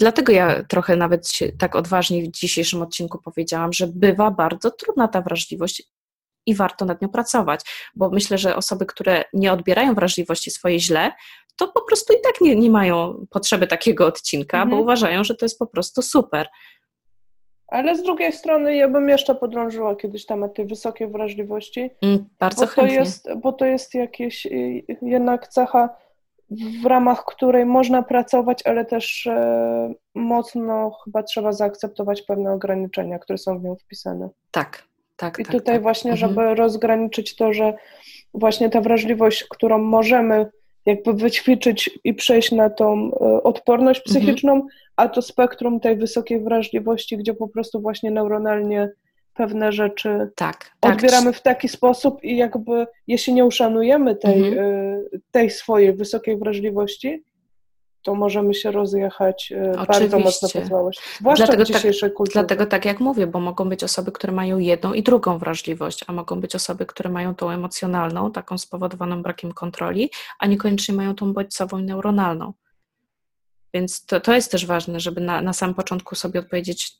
dlatego 0.00 0.32
ja 0.32 0.64
trochę 0.64 0.96
nawet 0.96 1.28
tak 1.58 1.76
odważnie 1.76 2.22
w 2.22 2.30
dzisiejszym 2.30 2.82
odcinku 2.82 3.18
powiedziałam, 3.24 3.72
że 3.72 3.86
bywa 3.86 4.30
bardzo 4.30 4.70
trudna 4.70 5.08
ta 5.08 5.22
wrażliwość 5.22 5.82
i 6.46 6.54
warto 6.54 6.84
nad 6.84 7.02
nią 7.02 7.08
pracować, 7.08 7.60
bo 7.94 8.10
myślę, 8.10 8.38
że 8.38 8.56
osoby, 8.56 8.86
które 8.86 9.24
nie 9.32 9.52
odbierają 9.52 9.94
wrażliwości 9.94 10.50
swojej 10.50 10.80
źle, 10.80 11.12
to 11.58 11.68
po 11.68 11.82
prostu 11.82 12.12
i 12.12 12.20
tak 12.22 12.40
nie, 12.40 12.56
nie 12.56 12.70
mają 12.70 13.26
potrzeby 13.30 13.66
takiego 13.66 14.06
odcinka, 14.06 14.56
mhm. 14.56 14.70
bo 14.70 14.82
uważają, 14.82 15.24
że 15.24 15.34
to 15.34 15.44
jest 15.44 15.58
po 15.58 15.66
prostu 15.66 16.02
super. 16.02 16.46
Ale 17.68 17.96
z 17.96 18.02
drugiej 18.02 18.32
strony 18.32 18.76
ja 18.76 18.88
bym 18.88 19.08
jeszcze 19.08 19.34
podrążyła 19.34 19.96
kiedyś 19.96 20.26
temat 20.26 20.54
tej 20.54 20.66
wysokiej 20.66 21.08
wrażliwości. 21.08 21.90
Mm, 22.02 22.28
bardzo 22.38 22.60
bo 22.60 22.66
chętnie. 22.66 22.94
To 22.94 23.00
jest, 23.00 23.28
bo 23.42 23.52
to 23.52 23.64
jest 23.64 23.94
jakieś 23.94 24.46
y, 24.46 24.84
jednak 25.02 25.48
cecha, 25.48 25.88
w 26.82 26.86
ramach 26.86 27.24
której 27.24 27.66
można 27.66 28.02
pracować, 28.02 28.62
ale 28.66 28.84
też 28.84 29.26
e, 29.26 29.94
mocno 30.14 30.90
chyba 31.04 31.22
trzeba 31.22 31.52
zaakceptować 31.52 32.22
pewne 32.22 32.52
ograniczenia, 32.52 33.18
które 33.18 33.38
są 33.38 33.58
w 33.58 33.62
nią 33.62 33.76
wpisane. 33.76 34.28
Tak, 34.50 34.88
tak. 35.16 35.38
I 35.38 35.42
tak, 35.42 35.52
tutaj 35.52 35.74
tak. 35.74 35.82
właśnie, 35.82 36.10
mhm. 36.10 36.30
żeby 36.30 36.54
rozgraniczyć 36.54 37.36
to, 37.36 37.52
że 37.52 37.74
właśnie 38.34 38.70
ta 38.70 38.80
wrażliwość, 38.80 39.44
którą 39.44 39.78
możemy 39.78 40.46
jakby 40.86 41.14
wyćwiczyć 41.14 41.90
i 42.04 42.14
przejść 42.14 42.52
na 42.52 42.70
tą 42.70 43.10
e, 43.12 43.42
odporność 43.42 44.00
mhm. 44.00 44.14
psychiczną, 44.14 44.52
mhm. 44.52 44.70
a 44.96 45.08
to 45.08 45.22
spektrum 45.22 45.80
tej 45.80 45.96
wysokiej 45.96 46.40
wrażliwości, 46.40 47.16
gdzie 47.16 47.34
po 47.34 47.48
prostu 47.48 47.80
właśnie 47.80 48.10
neuronalnie 48.10 48.90
pewne 49.34 49.72
rzeczy 49.72 50.30
tak, 50.34 50.70
tak. 50.80 50.94
odbieramy 50.94 51.32
w 51.32 51.42
taki 51.42 51.68
sposób 51.68 52.24
i 52.24 52.36
jakby 52.36 52.86
jeśli 53.06 53.32
nie 53.32 53.44
uszanujemy 53.44 54.16
tej, 54.16 54.48
mhm. 54.48 54.58
E, 54.58 55.18
tej 55.30 55.50
swojej 55.50 55.92
wysokiej 55.92 56.38
wrażliwości, 56.38 57.22
to 58.06 58.14
możemy 58.14 58.54
się 58.54 58.70
rozjechać 58.70 59.52
Oczywiście. 59.52 59.86
bardzo 59.86 60.18
mocno 60.18 60.48
po. 60.48 60.90
Zwłaszcza 61.20 61.46
dlatego 61.46 61.64
w 61.64 61.68
tak- 61.68 61.76
dzisiejszej 61.76 62.10
tak, 62.10 62.16
kulturze. 62.16 62.40
Dlatego 62.40 62.66
tak 62.66 62.84
jak 62.84 63.00
mówię, 63.00 63.26
bo 63.26 63.40
mogą 63.40 63.68
być 63.68 63.84
osoby, 63.84 64.12
które 64.12 64.32
mają 64.32 64.58
jedną 64.58 64.92
i 64.92 65.02
drugą 65.02 65.38
wrażliwość, 65.38 66.04
a 66.06 66.12
mogą 66.12 66.40
być 66.40 66.54
osoby, 66.54 66.86
które 66.86 67.10
mają 67.10 67.34
tą 67.34 67.50
emocjonalną, 67.50 68.32
taką 68.32 68.58
spowodowaną 68.58 69.22
brakiem 69.22 69.52
kontroli, 69.52 70.10
a 70.38 70.46
niekoniecznie 70.46 70.94
mają 70.94 71.14
tą 71.14 71.32
bodźcową 71.32 71.78
i 71.78 71.82
neuronalną. 71.82 72.52
Więc 73.74 74.06
to, 74.06 74.20
to 74.20 74.34
jest 74.34 74.50
też 74.50 74.66
ważne, 74.66 75.00
żeby 75.00 75.20
na, 75.20 75.40
na 75.40 75.52
samym 75.52 75.74
początku 75.74 76.14
sobie 76.14 76.40
odpowiedzieć, 76.40 76.92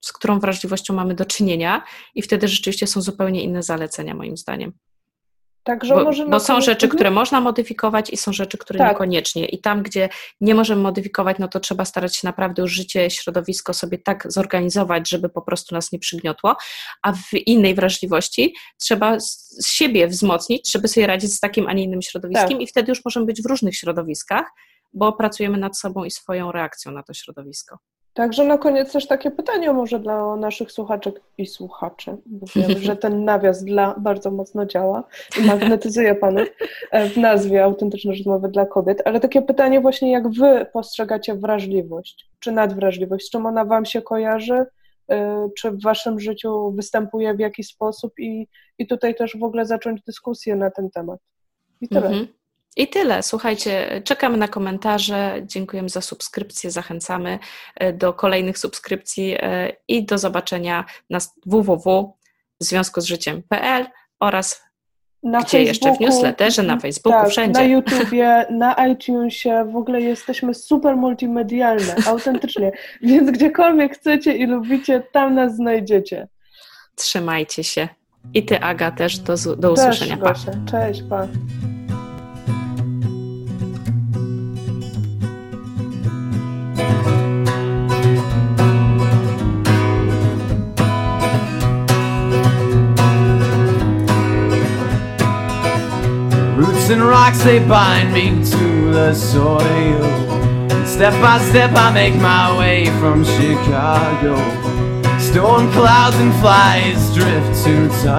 z 0.00 0.12
którą 0.12 0.40
wrażliwością 0.40 0.94
mamy 0.94 1.14
do 1.14 1.24
czynienia 1.24 1.82
i 2.14 2.22
wtedy 2.22 2.48
rzeczywiście 2.48 2.86
są 2.86 3.00
zupełnie 3.00 3.42
inne 3.42 3.62
zalecenia 3.62 4.14
moim 4.14 4.36
zdaniem. 4.36 4.72
Także 5.62 5.94
Bo, 5.94 6.10
bo 6.30 6.40
są 6.40 6.60
rzeczy, 6.60 6.88
które 6.88 7.10
można 7.10 7.40
modyfikować 7.40 8.10
i 8.10 8.16
są 8.16 8.32
rzeczy, 8.32 8.58
które 8.58 8.78
Tak. 8.78 8.88
niekoniecznie. 8.88 9.46
I 9.46 9.60
tam, 9.60 9.82
gdzie 9.82 10.08
nie 10.40 10.54
możemy 10.54 10.82
modyfikować, 10.82 11.36
no 11.38 11.48
to 11.48 11.60
trzeba 11.60 11.84
starać 11.84 12.16
się 12.16 12.26
naprawdę 12.26 12.62
już 12.62 12.72
życie, 12.72 13.10
środowisko 13.10 13.74
sobie 13.74 13.98
tak 13.98 14.32
zorganizować, 14.32 15.08
żeby 15.08 15.28
po 15.28 15.42
prostu 15.42 15.74
nas 15.74 15.92
nie 15.92 15.98
przygniotło, 15.98 16.56
a 17.02 17.12
w 17.12 17.32
innej 17.46 17.74
wrażliwości 17.74 18.54
trzeba 18.78 19.16
siebie 19.66 20.08
wzmocnić, 20.08 20.72
żeby 20.72 20.88
sobie 20.88 21.06
radzić 21.06 21.34
z 21.34 21.40
takim, 21.40 21.66
a 21.66 21.72
nie 21.72 21.84
innym 21.84 22.02
środowiskiem 22.02 22.48
Tak. 22.48 22.60
i 22.60 22.66
wtedy 22.66 22.92
już 22.92 23.04
możemy 23.04 23.26
być 23.26 23.42
w 23.42 23.46
różnych 23.46 23.76
środowiskach, 23.76 24.46
bo 24.92 25.12
pracujemy 25.12 25.58
nad 25.58 25.78
sobą 25.78 26.04
i 26.04 26.10
swoją 26.10 26.52
reakcją 26.52 26.92
na 26.92 27.02
to 27.02 27.14
środowisko. 27.14 27.78
Także 28.18 28.44
na 28.44 28.58
koniec 28.58 28.92
też 28.92 29.06
takie 29.06 29.30
pytanie 29.30 29.72
może 29.72 30.00
dla 30.00 30.36
naszych 30.36 30.72
słuchaczek 30.72 31.20
i 31.38 31.46
słuchaczy, 31.46 32.16
bo 32.26 32.46
wiem, 32.56 32.78
że 32.78 32.96
ten 32.96 33.24
nawias 33.24 33.64
dla 33.64 33.94
bardzo 33.98 34.30
mocno 34.30 34.66
działa 34.66 35.04
i 35.40 35.46
magnetyzuje 35.46 36.14
panów 36.14 36.48
e, 36.90 37.08
w 37.08 37.16
nazwie 37.16 37.64
Autentyczne 37.64 38.12
Rozmowy 38.12 38.48
dla 38.48 38.66
Kobiet, 38.66 39.02
ale 39.04 39.20
takie 39.20 39.42
pytanie 39.42 39.80
właśnie, 39.80 40.12
jak 40.12 40.28
wy 40.28 40.66
postrzegacie 40.72 41.34
wrażliwość, 41.34 42.28
czy 42.38 42.52
nadwrażliwość, 42.52 43.26
z 43.26 43.30
czym 43.30 43.46
ona 43.46 43.64
wam 43.64 43.84
się 43.84 44.02
kojarzy, 44.02 44.66
e, 45.10 45.48
czy 45.58 45.70
w 45.70 45.82
waszym 45.82 46.20
życiu 46.20 46.72
występuje 46.72 47.34
w 47.34 47.40
jakiś 47.40 47.66
sposób 47.66 48.12
i, 48.18 48.46
i 48.78 48.86
tutaj 48.86 49.14
też 49.14 49.36
w 49.36 49.44
ogóle 49.44 49.66
zacząć 49.66 50.02
dyskusję 50.02 50.56
na 50.56 50.70
ten 50.70 50.90
temat. 50.90 51.20
I 51.80 51.88
tyle. 51.88 52.06
Mhm. 52.06 52.37
I 52.76 52.88
tyle. 52.88 53.22
Słuchajcie, 53.22 54.02
czekamy 54.04 54.38
na 54.38 54.48
komentarze. 54.48 55.34
Dziękujemy 55.42 55.88
za 55.88 56.00
subskrypcję. 56.00 56.70
Zachęcamy 56.70 57.38
e, 57.76 57.92
do 57.92 58.12
kolejnych 58.12 58.58
subskrypcji 58.58 59.36
e, 59.38 59.72
i 59.88 60.04
do 60.04 60.18
zobaczenia 60.18 60.84
na 61.10 61.18
www.związkozżyciem.pl 61.46 63.86
oraz 64.20 64.62
Na 65.22 65.40
gdzie 65.40 65.62
jeszcze 65.62 65.94
w 65.94 66.00
newsletterze, 66.00 66.62
na 66.62 66.78
Facebooku, 66.78 67.20
tak, 67.20 67.30
wszędzie. 67.30 67.60
Na 67.60 67.66
YouTubie, 67.66 68.46
na 68.50 68.86
iTunesie, 68.86 69.64
w 69.72 69.76
ogóle 69.76 70.00
jesteśmy 70.00 70.54
super 70.54 70.96
multimedialne, 70.96 71.94
autentycznie. 72.06 72.72
Więc 73.02 73.30
gdziekolwiek 73.30 73.94
chcecie 73.94 74.36
i 74.36 74.46
lubicie, 74.46 75.02
tam 75.12 75.34
nas 75.34 75.56
znajdziecie. 75.56 76.28
Trzymajcie 76.94 77.64
się. 77.64 77.88
I 78.34 78.44
ty, 78.44 78.60
Aga, 78.60 78.90
też 78.90 79.18
do, 79.18 79.34
do 79.56 79.74
Też, 79.74 79.84
usłyszenia. 79.84 80.16
Pa. 80.16 80.32
Gosia. 80.32 80.52
Cześć, 80.70 81.02
pa. 81.10 81.28
And 96.90 97.02
rocks 97.02 97.42
they 97.44 97.58
bind 97.58 98.14
me 98.14 98.30
to 98.50 98.92
the 98.92 99.12
soil. 99.12 99.60
And 99.60 100.88
step 100.88 101.12
by 101.20 101.38
step 101.50 101.72
I 101.74 101.92
make 101.92 102.14
my 102.14 102.58
way 102.58 102.86
from 102.98 103.24
Chicago. 103.26 104.36
Storm 105.18 105.70
clouds 105.72 106.16
and 106.16 106.32
flies 106.40 107.14
drift 107.14 107.64
to 107.64 107.88
touch. 108.02 108.08